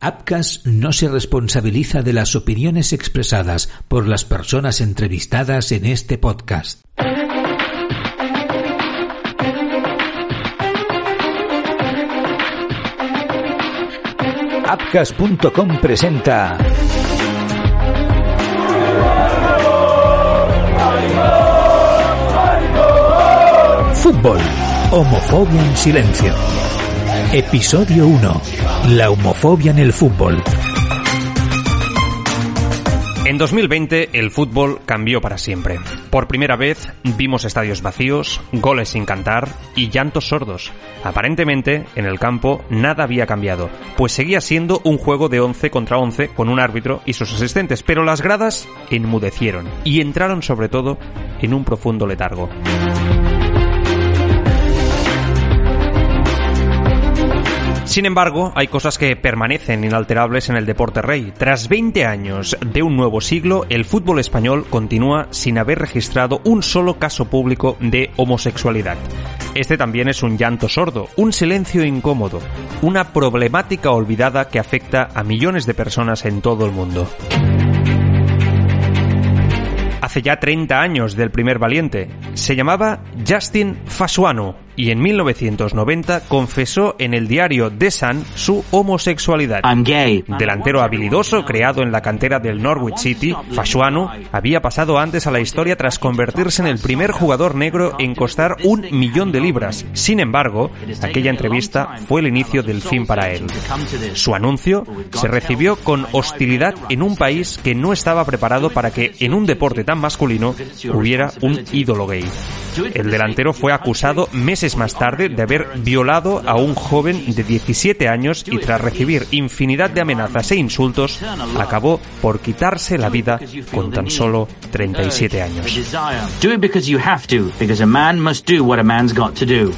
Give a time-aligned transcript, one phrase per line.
[0.00, 6.80] Apcas no se responsabiliza de las opiniones expresadas por las personas entrevistadas en este podcast.
[14.66, 16.56] Apcas.com presenta
[23.96, 24.38] Fútbol.
[24.92, 26.59] Homofobia en silencio.
[27.32, 28.42] Episodio 1.
[28.88, 30.42] La homofobia en el fútbol.
[33.24, 35.78] En 2020 el fútbol cambió para siempre.
[36.10, 40.72] Por primera vez vimos estadios vacíos, goles sin cantar y llantos sordos.
[41.04, 45.98] Aparentemente, en el campo nada había cambiado, pues seguía siendo un juego de 11 contra
[45.98, 50.98] 11 con un árbitro y sus asistentes, pero las gradas enmudecieron y entraron sobre todo
[51.40, 52.48] en un profundo letargo.
[57.90, 61.32] Sin embargo, hay cosas que permanecen inalterables en el deporte rey.
[61.36, 66.62] Tras 20 años de un nuevo siglo, el fútbol español continúa sin haber registrado un
[66.62, 68.96] solo caso público de homosexualidad.
[69.56, 72.38] Este también es un llanto sordo, un silencio incómodo,
[72.80, 77.08] una problemática olvidada que afecta a millones de personas en todo el mundo
[80.10, 82.08] hace ya 30 años del primer valiente.
[82.34, 89.60] Se llamaba Justin Fasuano y en 1990 confesó en el diario The Sun su homosexualidad.
[90.38, 95.40] Delantero habilidoso creado en la cantera del Norwich City, Fasuano había pasado antes a la
[95.40, 99.84] historia tras convertirse en el primer jugador negro en costar un millón de libras.
[99.92, 100.70] Sin embargo,
[101.02, 103.48] aquella entrevista fue el inicio del fin para él.
[104.14, 109.12] Su anuncio se recibió con hostilidad en un país que no estaba preparado para que
[109.18, 110.54] en un deporte tan masculino
[110.94, 112.24] hubiera un ídolo gay.
[112.94, 118.08] El delantero fue acusado meses más tarde de haber violado a un joven de 17
[118.08, 121.20] años y tras recibir infinidad de amenazas e insultos,
[121.58, 123.40] acabó por quitarse la vida
[123.72, 125.66] con tan solo 37 años.
[126.40, 129.34] Do it because you have to, because a man must do what a man's got
[129.34, 129.72] to do.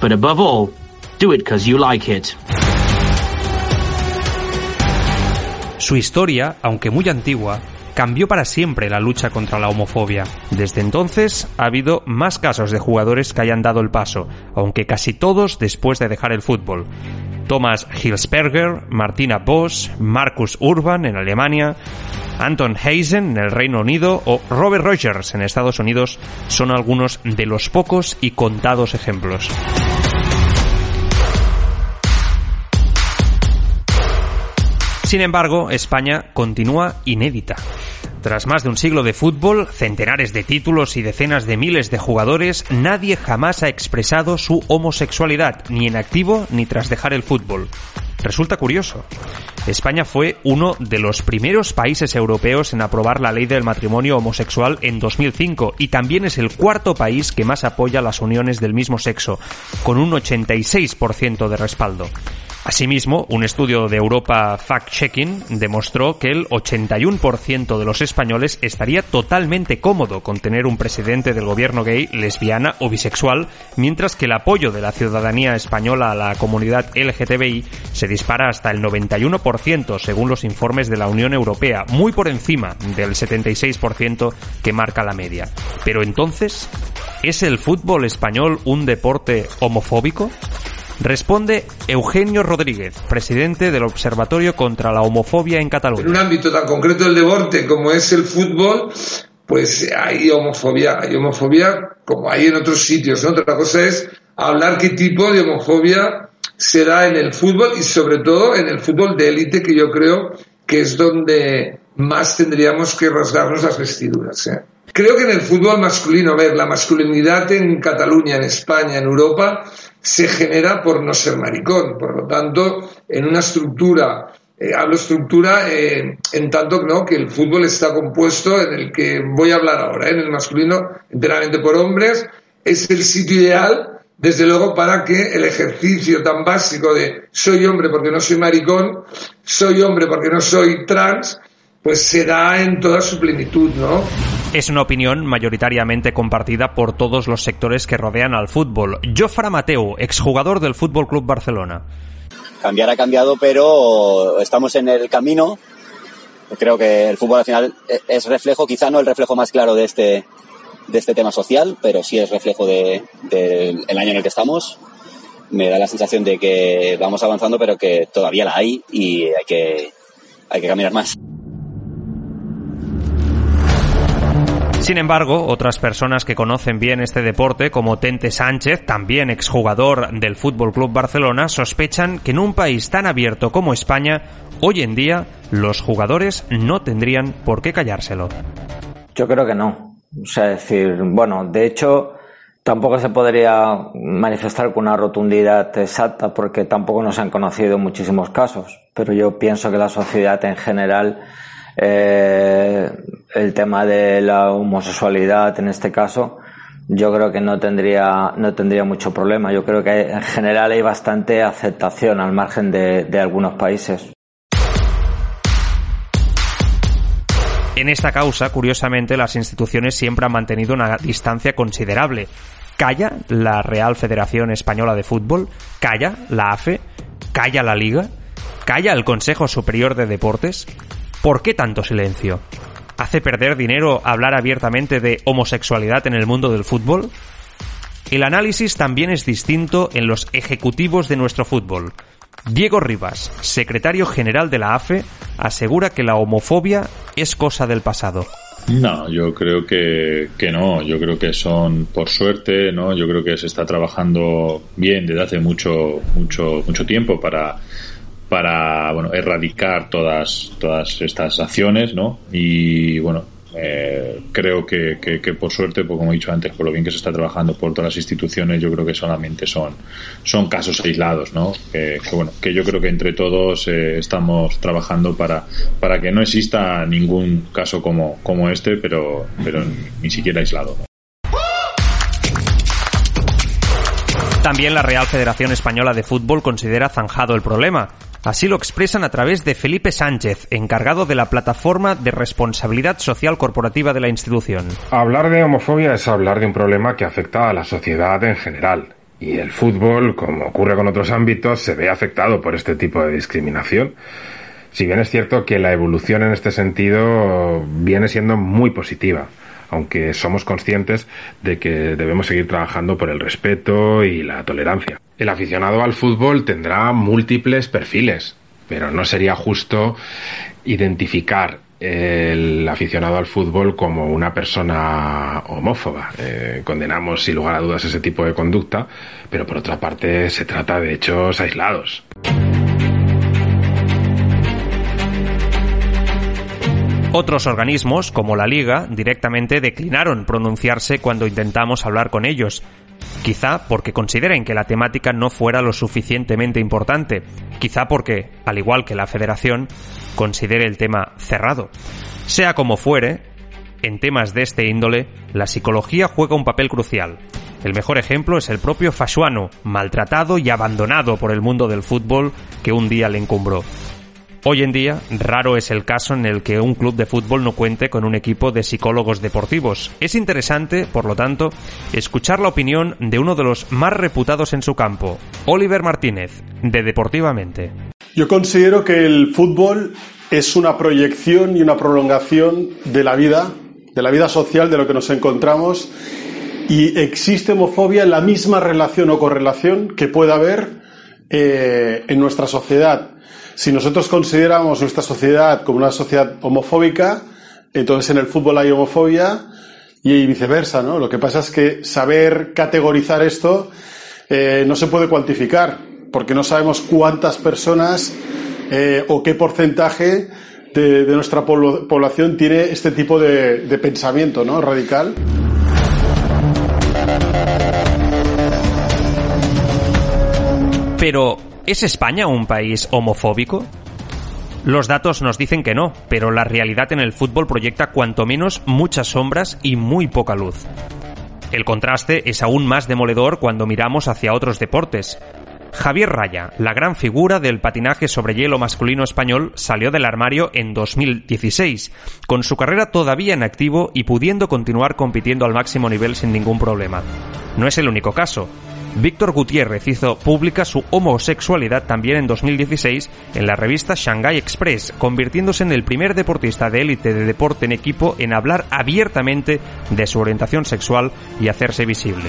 [0.00, 0.70] But above all,
[1.18, 2.34] do it because you like it.
[5.78, 7.60] Su historia, aunque muy antigua,
[7.94, 10.24] cambió para siempre la lucha contra la homofobia.
[10.50, 15.12] Desde entonces ha habido más casos de jugadores que hayan dado el paso, aunque casi
[15.12, 16.86] todos después de dejar el fútbol.
[17.46, 21.76] Thomas Hilsberger, Martina Bosch, Marcus Urban en Alemania,
[22.38, 27.46] Anton Heisen en el Reino Unido o Robert Rogers en Estados Unidos son algunos de
[27.46, 29.50] los pocos y contados ejemplos.
[35.12, 37.54] Sin embargo, España continúa inédita.
[38.22, 41.98] Tras más de un siglo de fútbol, centenares de títulos y decenas de miles de
[41.98, 47.68] jugadores, nadie jamás ha expresado su homosexualidad, ni en activo ni tras dejar el fútbol.
[48.22, 49.04] Resulta curioso.
[49.66, 54.78] España fue uno de los primeros países europeos en aprobar la ley del matrimonio homosexual
[54.80, 58.96] en 2005 y también es el cuarto país que más apoya las uniones del mismo
[58.96, 59.38] sexo,
[59.82, 62.08] con un 86% de respaldo.
[62.64, 69.02] Asimismo, un estudio de Europa Fact Checking demostró que el 81% de los españoles estaría
[69.02, 74.32] totalmente cómodo con tener un presidente del gobierno gay, lesbiana o bisexual, mientras que el
[74.32, 80.28] apoyo de la ciudadanía española a la comunidad LGTBI se dispara hasta el 91% según
[80.28, 85.48] los informes de la Unión Europea, muy por encima del 76% que marca la media.
[85.84, 86.68] Pero entonces,
[87.24, 90.30] ¿es el fútbol español un deporte homofóbico?
[91.00, 96.02] Responde Eugenio Rodríguez, presidente del Observatorio contra la Homofobia en Cataluña.
[96.04, 98.92] En un ámbito tan concreto del deporte como es el fútbol,
[99.46, 103.24] pues hay homofobia, hay homofobia como hay en otros sitios.
[103.24, 108.18] Otra cosa es hablar qué tipo de homofobia se da en el fútbol y sobre
[108.18, 110.32] todo en el fútbol de élite que yo creo
[110.66, 114.46] que es donde más tendríamos que rasgarnos las vestiduras.
[114.46, 114.62] ¿eh?
[114.92, 119.04] Creo que en el fútbol masculino, a ver, la masculinidad en Cataluña, en España, en
[119.04, 119.64] Europa,
[120.02, 121.96] se genera por no ser maricón.
[121.96, 127.04] Por lo tanto, en una estructura, eh, hablo estructura eh, en tanto ¿no?
[127.04, 130.80] que el fútbol está compuesto en el que voy a hablar ahora, en el masculino
[131.10, 132.26] enteramente por hombres,
[132.64, 137.88] es el sitio ideal, desde luego, para que el ejercicio tan básico de soy hombre
[137.88, 139.04] porque no soy maricón,
[139.42, 141.40] soy hombre porque no soy trans,
[141.82, 144.02] pues se da en toda su plenitud, ¿no?
[144.52, 149.00] Es una opinión mayoritariamente compartida por todos los sectores que rodean al fútbol.
[149.16, 151.82] Jofra Mateu, exjugador del Fútbol Club Barcelona.
[152.60, 155.58] Cambiar ha cambiado, pero estamos en el camino.
[156.58, 157.74] Creo que el fútbol al final
[158.06, 160.24] es reflejo, quizá no el reflejo más claro de este,
[160.86, 163.08] de este tema social, pero sí es reflejo del
[163.88, 164.78] año en el que estamos
[165.50, 169.44] me da la sensación de que vamos avanzando, pero que todavía la hay y hay
[169.46, 169.92] que,
[170.48, 171.14] hay que caminar más.
[174.82, 180.34] Sin embargo, otras personas que conocen bien este deporte, como Tente Sánchez, también exjugador del
[180.34, 184.22] Fútbol Club Barcelona, sospechan que en un país tan abierto como España,
[184.60, 188.28] hoy en día los jugadores no tendrían por qué callárselo.
[189.14, 189.94] Yo creo que no.
[190.20, 192.14] O sea, decir, bueno, de hecho,
[192.64, 198.80] tampoco se podría manifestar con una rotundidad exacta porque tampoco nos han conocido muchísimos casos,
[198.94, 201.20] pero yo pienso que la sociedad en general
[201.76, 202.90] eh,
[203.34, 206.38] el tema de la homosexualidad en este caso,
[206.88, 209.52] yo creo que no tendría, no tendría mucho problema.
[209.52, 214.12] Yo creo que en general hay bastante aceptación al margen de, de algunos países.
[217.74, 222.28] En esta causa, curiosamente, las instituciones siempre han mantenido una distancia considerable.
[222.76, 225.48] Calla la Real Federación Española de Fútbol,
[225.80, 226.80] calla la AFE,
[227.32, 228.08] calla la Liga,
[228.66, 230.66] calla el Consejo Superior de Deportes.
[231.22, 232.40] ¿Por qué tanto silencio?
[232.98, 237.10] ¿Hace perder dinero hablar abiertamente de homosexualidad en el mundo del fútbol?
[238.10, 241.92] El análisis también es distinto en los ejecutivos de nuestro fútbol.
[242.50, 245.04] Diego Rivas, secretario general de la AFE,
[245.38, 248.26] asegura que la homofobia es cosa del pasado.
[248.68, 252.96] No, yo creo que, que, no, yo creo que son por suerte, ¿no?
[252.96, 257.58] Yo creo que se está trabajando bien desde hace mucho, mucho, mucho tiempo para,
[258.32, 262.18] para bueno, erradicar todas, todas estas acciones, ¿no?
[262.32, 266.72] Y bueno, eh, creo que, que, por suerte, pues como he dicho antes, por lo
[266.72, 269.74] bien que se está trabajando por todas las instituciones, yo creo que solamente son,
[270.24, 271.52] son casos aislados, ¿no?
[271.70, 275.44] Que, bueno, que yo creo que entre todos eh, estamos trabajando para,
[275.78, 279.62] para que no exista ningún caso como, como este, pero, pero
[280.00, 280.74] ni siquiera aislado.
[284.42, 287.90] También la Real Federación Española de Fútbol considera zanjado el problema.
[288.24, 293.36] Así lo expresan a través de Felipe Sánchez, encargado de la plataforma de responsabilidad social
[293.36, 294.68] corporativa de la institución.
[294.92, 298.94] Hablar de homofobia es hablar de un problema que afecta a la sociedad en general.
[299.18, 303.12] Y el fútbol, como ocurre con otros ámbitos, se ve afectado por este tipo de
[303.12, 303.94] discriminación.
[304.70, 309.26] Si bien es cierto que la evolución en este sentido viene siendo muy positiva
[309.72, 311.08] aunque somos conscientes
[311.42, 315.01] de que debemos seguir trabajando por el respeto y la tolerancia.
[315.18, 318.36] El aficionado al fútbol tendrá múltiples perfiles,
[318.68, 319.96] pero no sería justo
[320.64, 326.10] identificar el aficionado al fútbol como una persona homófoba.
[326.16, 328.86] Eh, condenamos sin lugar a dudas ese tipo de conducta,
[329.28, 332.04] pero por otra parte se trata de hechos aislados.
[337.14, 342.62] Otros organismos, como la Liga, directamente declinaron pronunciarse cuando intentamos hablar con ellos.
[343.22, 347.22] Quizá porque consideren que la temática no fuera lo suficientemente importante.
[347.58, 349.68] Quizá porque, al igual que la Federación,
[350.16, 351.70] considere el tema cerrado.
[352.26, 353.22] Sea como fuere,
[353.82, 357.18] en temas de este índole, la psicología juega un papel crucial.
[357.64, 362.32] El mejor ejemplo es el propio Fashuano, maltratado y abandonado por el mundo del fútbol
[362.62, 363.62] que un día le encumbró.
[364.44, 367.52] Hoy en día, raro es el caso en el que un club de fútbol no
[367.52, 369.92] cuente con un equipo de psicólogos deportivos.
[370.00, 371.50] Es interesante, por lo tanto,
[371.92, 375.16] escuchar la opinión de uno de los más reputados en su campo,
[375.46, 377.70] Oliver Martínez, de Deportivamente.
[378.16, 379.92] Yo considero que el fútbol
[380.32, 383.48] es una proyección y una prolongación de la vida,
[383.94, 385.88] de la vida social, de lo que nos encontramos,
[386.68, 390.82] y existe homofobia en la misma relación o correlación que pueda haber
[391.30, 393.12] eh, en nuestra sociedad
[393.54, 397.22] si nosotros consideramos nuestra sociedad como una sociedad homofóbica,
[397.72, 399.46] entonces en el fútbol hay homofobia
[400.02, 400.98] y viceversa, ¿no?
[400.98, 403.70] Lo que pasa es que saber categorizar esto
[404.28, 405.78] eh, no se puede cuantificar,
[406.10, 408.12] porque no sabemos cuántas personas
[408.70, 410.28] eh, o qué porcentaje
[410.74, 414.60] de, nuestra población tiene este tipo de, de pensamiento, ¿no?
[414.60, 415.14] Radical.
[420.98, 423.64] Pero ¿Es España un país homofóbico?
[424.64, 428.62] Los datos nos dicen que no, pero la realidad en el fútbol proyecta cuanto menos
[428.66, 430.66] muchas sombras y muy poca luz.
[431.52, 435.20] El contraste es aún más demoledor cuando miramos hacia otros deportes.
[435.72, 440.74] Javier Raya, la gran figura del patinaje sobre hielo masculino español, salió del armario en
[440.74, 441.92] 2016,
[442.26, 446.58] con su carrera todavía en activo y pudiendo continuar compitiendo al máximo nivel sin ningún
[446.58, 447.02] problema.
[447.56, 448.48] No es el único caso.
[448.94, 455.64] Víctor Gutiérrez hizo pública su homosexualidad también en 2016 en la revista Shanghai Express, convirtiéndose
[455.64, 460.20] en el primer deportista de élite de deporte en equipo en hablar abiertamente de su
[460.20, 462.28] orientación sexual y hacerse visible.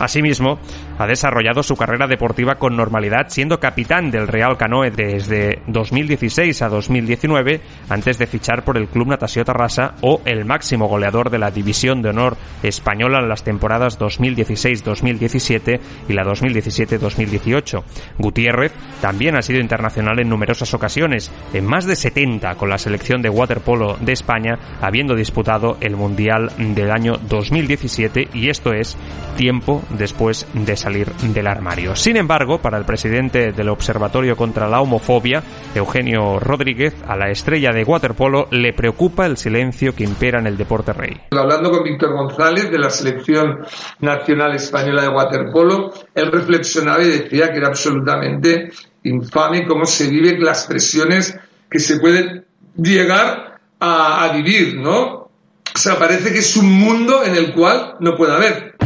[0.00, 0.58] Asimismo,
[0.98, 6.68] ha desarrollado su carrera deportiva con normalidad siendo capitán del Real Canoe desde 2016 a
[6.68, 11.50] 2019 antes de fichar por el Club Natació Tarrasa o el máximo goleador de la
[11.50, 17.82] División de Honor española en las temporadas 2016-2017 y la 2017-2018.
[18.18, 23.22] Gutiérrez también ha sido internacional en numerosas ocasiones, en más de 70 con la selección
[23.22, 28.96] de waterpolo de España, habiendo disputado el Mundial del año 2017 y esto es
[29.36, 31.96] tiempo después de salir del armario.
[31.96, 35.42] Sin embargo, para el presidente del Observatorio contra la Homofobia,
[35.74, 40.56] Eugenio Rodríguez, a la estrella de waterpolo le preocupa el silencio que impera en el
[40.56, 41.20] deporte rey.
[41.32, 43.66] Hablando con Víctor González de la selección
[43.98, 48.70] nacional española de waterpolo, él reflexionaba y decía que era absolutamente
[49.02, 51.36] infame cómo se viven las presiones
[51.68, 52.44] que se pueden
[52.76, 55.30] llegar a, a vivir, ¿no?
[55.74, 58.76] O sea, parece que es un mundo en el cual no puede haber.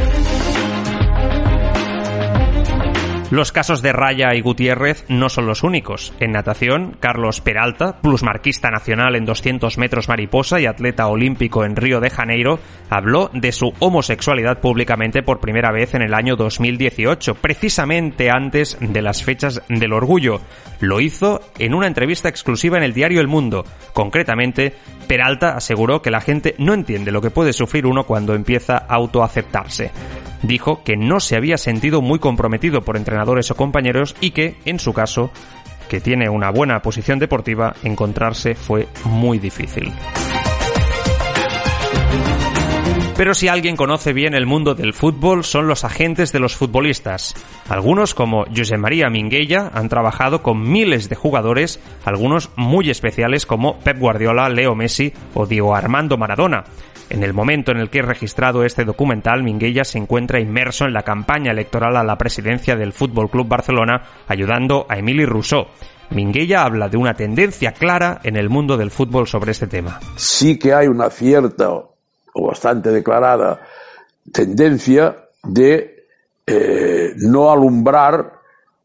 [3.31, 6.13] Los casos de Raya y Gutiérrez no son los únicos.
[6.19, 12.01] En natación, Carlos Peralta, plusmarquista nacional en 200 metros mariposa y atleta olímpico en Río
[12.01, 12.59] de Janeiro,
[12.89, 19.01] habló de su homosexualidad públicamente por primera vez en el año 2018, precisamente antes de
[19.01, 20.41] las fechas del orgullo.
[20.81, 23.65] Lo hizo en una entrevista exclusiva en el diario El Mundo.
[23.93, 24.75] Concretamente,
[25.07, 28.97] Peralta aseguró que la gente no entiende lo que puede sufrir uno cuando empieza a
[28.97, 29.93] autoaceptarse.
[30.43, 34.79] Dijo que no se había sentido muy comprometido por entrenadores o compañeros y que, en
[34.79, 35.31] su caso,
[35.89, 39.93] que tiene una buena posición deportiva, encontrarse fue muy difícil.
[43.21, 47.35] Pero si alguien conoce bien el mundo del fútbol son los agentes de los futbolistas.
[47.69, 53.79] Algunos, como José María Minguella, han trabajado con miles de jugadores, algunos muy especiales como
[53.81, 56.65] Pep Guardiola, Leo Messi o Diego Armando Maradona.
[57.11, 60.93] En el momento en el que he registrado este documental, Minguella se encuentra inmerso en
[60.93, 65.67] la campaña electoral a la presidencia del Fútbol Club Barcelona, ayudando a Emili Rousseau.
[66.11, 69.99] Minguella habla de una tendencia clara en el mundo del fútbol sobre este tema.
[70.15, 73.61] Sí que hay una cierta o bastante declarada
[74.33, 76.07] tendencia de
[76.47, 78.35] eh, no alumbrar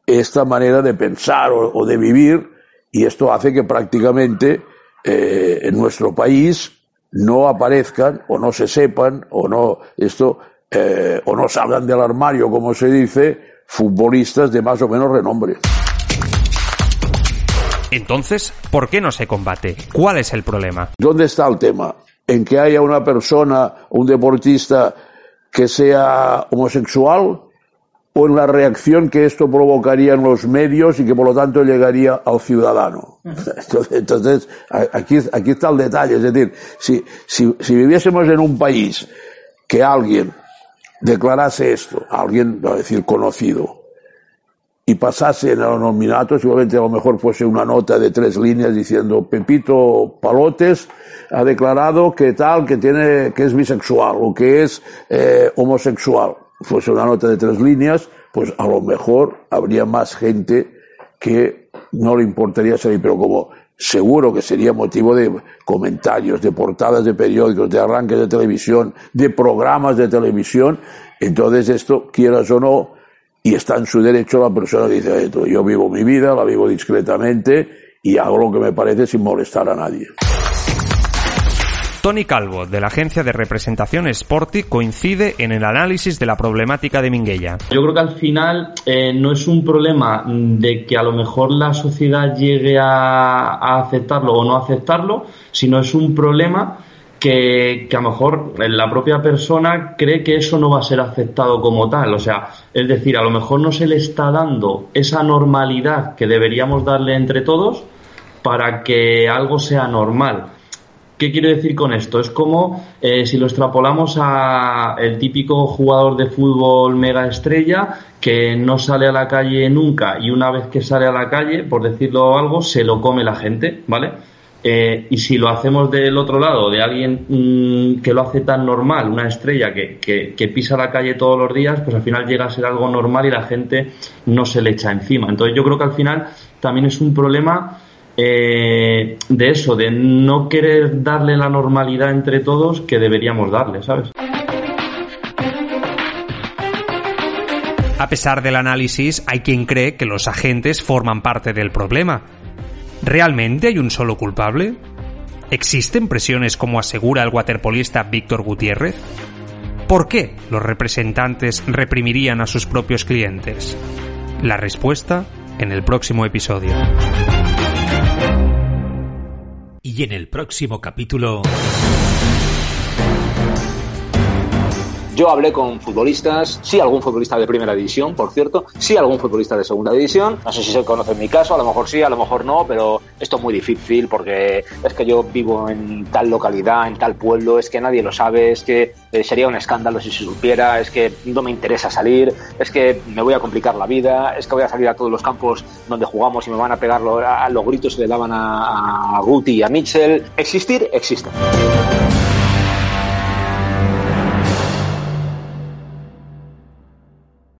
[0.05, 2.49] esta manera de pensar o, o, de vivir
[2.91, 4.61] y esto hace que prácticamente
[5.03, 6.71] eh, en nuestro país
[7.11, 12.49] no aparezcan o no se sepan o no esto eh, o no salgan del armario
[12.49, 15.57] como se dice futbolistas de más o menos renombre.
[17.91, 19.75] Entonces, ¿por qué no se combate?
[19.93, 20.89] ¿Cuál es el problema?
[20.97, 21.95] ¿Dónde está el tema?
[22.27, 24.93] En que haya una persona, un deportista
[25.51, 27.44] que sea homosexual
[28.17, 31.63] o en la reacción que esto provocaría en los medios y que por lo tanto
[31.63, 33.19] llegaría al ciudadano.
[33.25, 36.15] Entonces, entonces aquí, aquí está el detalle.
[36.15, 39.05] Es decir, si, si, si viviésemos en un país
[39.67, 40.31] que alguien
[41.01, 43.81] declarase esto, alguien, va a decir conocido,
[44.85, 48.73] y pasase en los nominatos, igualmente a lo mejor fuese una nota de tres líneas
[48.73, 50.87] diciendo Pepito Palotes
[51.31, 56.91] ha declarado que tal, que tiene, que es bisexual o que es eh, homosexual fuese
[56.91, 60.73] una nota de tres líneas, pues a lo mejor habría más gente
[61.19, 65.31] que no le importaría salir, pero como seguro que sería motivo de
[65.65, 70.79] comentarios, de portadas de periódicos, de arranques de televisión, de programas de televisión,
[71.19, 72.93] entonces esto, quieras o no,
[73.43, 76.43] y está en su derecho la persona que dice esto, yo vivo mi vida, la
[76.43, 77.69] vivo discretamente
[78.01, 80.07] y hago lo que me parece sin molestar a nadie.
[82.05, 87.01] Tony Calvo, de la agencia de representación Sporty, coincide en el análisis de la problemática
[87.01, 87.57] de Minguella.
[87.71, 91.51] Yo creo que al final eh, no es un problema de que a lo mejor
[91.51, 96.77] la sociedad llegue a, a aceptarlo o no aceptarlo, sino es un problema
[97.19, 100.99] que, que, a lo mejor la propia persona cree que eso no va a ser
[100.99, 102.13] aceptado como tal.
[102.13, 106.27] O sea, es decir, a lo mejor no se le está dando esa normalidad que
[106.27, 107.83] deberíamos darle entre todos
[108.43, 110.51] para que algo sea normal.
[111.17, 112.19] ¿Qué quiero decir con esto?
[112.19, 118.57] Es como eh, si lo extrapolamos a el típico jugador de fútbol mega estrella que
[118.57, 121.83] no sale a la calle nunca y una vez que sale a la calle, por
[121.83, 124.11] decirlo algo, se lo come la gente, ¿vale?
[124.61, 128.65] Eh, y si lo hacemos del otro lado, de alguien mmm, que lo hace tan
[128.65, 132.25] normal, una estrella que, que, que, pisa la calle todos los días, pues al final
[132.25, 133.91] llega a ser algo normal y la gente
[134.25, 135.29] no se le echa encima.
[135.29, 136.27] Entonces yo creo que al final
[136.59, 137.77] también es un problema
[138.17, 144.11] eh, de eso, de no querer darle la normalidad entre todos que deberíamos darle, ¿sabes?
[147.97, 152.23] A pesar del análisis, hay quien cree que los agentes forman parte del problema.
[153.01, 154.75] ¿Realmente hay un solo culpable?
[155.49, 158.95] ¿Existen presiones como asegura el waterpolista Víctor Gutiérrez?
[159.87, 163.77] ¿Por qué los representantes reprimirían a sus propios clientes?
[164.41, 165.25] La respuesta
[165.59, 166.71] en el próximo episodio.
[169.87, 171.43] Y en el próximo capítulo...
[175.15, 179.55] Yo hablé con futbolistas, sí algún futbolista de primera división, por cierto, sí algún futbolista
[179.55, 180.39] de segunda división.
[180.43, 182.43] No sé si se conoce en mi caso, a lo mejor sí, a lo mejor
[182.43, 186.97] no, pero esto es muy difícil porque es que yo vivo en tal localidad, en
[186.97, 190.23] tal pueblo, es que nadie lo sabe, es que eh, sería un escándalo si se
[190.23, 194.35] supiera, es que no me interesa salir, es que me voy a complicar la vida,
[194.37, 196.77] es que voy a salir a todos los campos donde jugamos y me van a
[196.77, 200.23] pegar los, a los gritos que le daban a, a Guti y a Mitchell.
[200.37, 201.29] Existir, existe.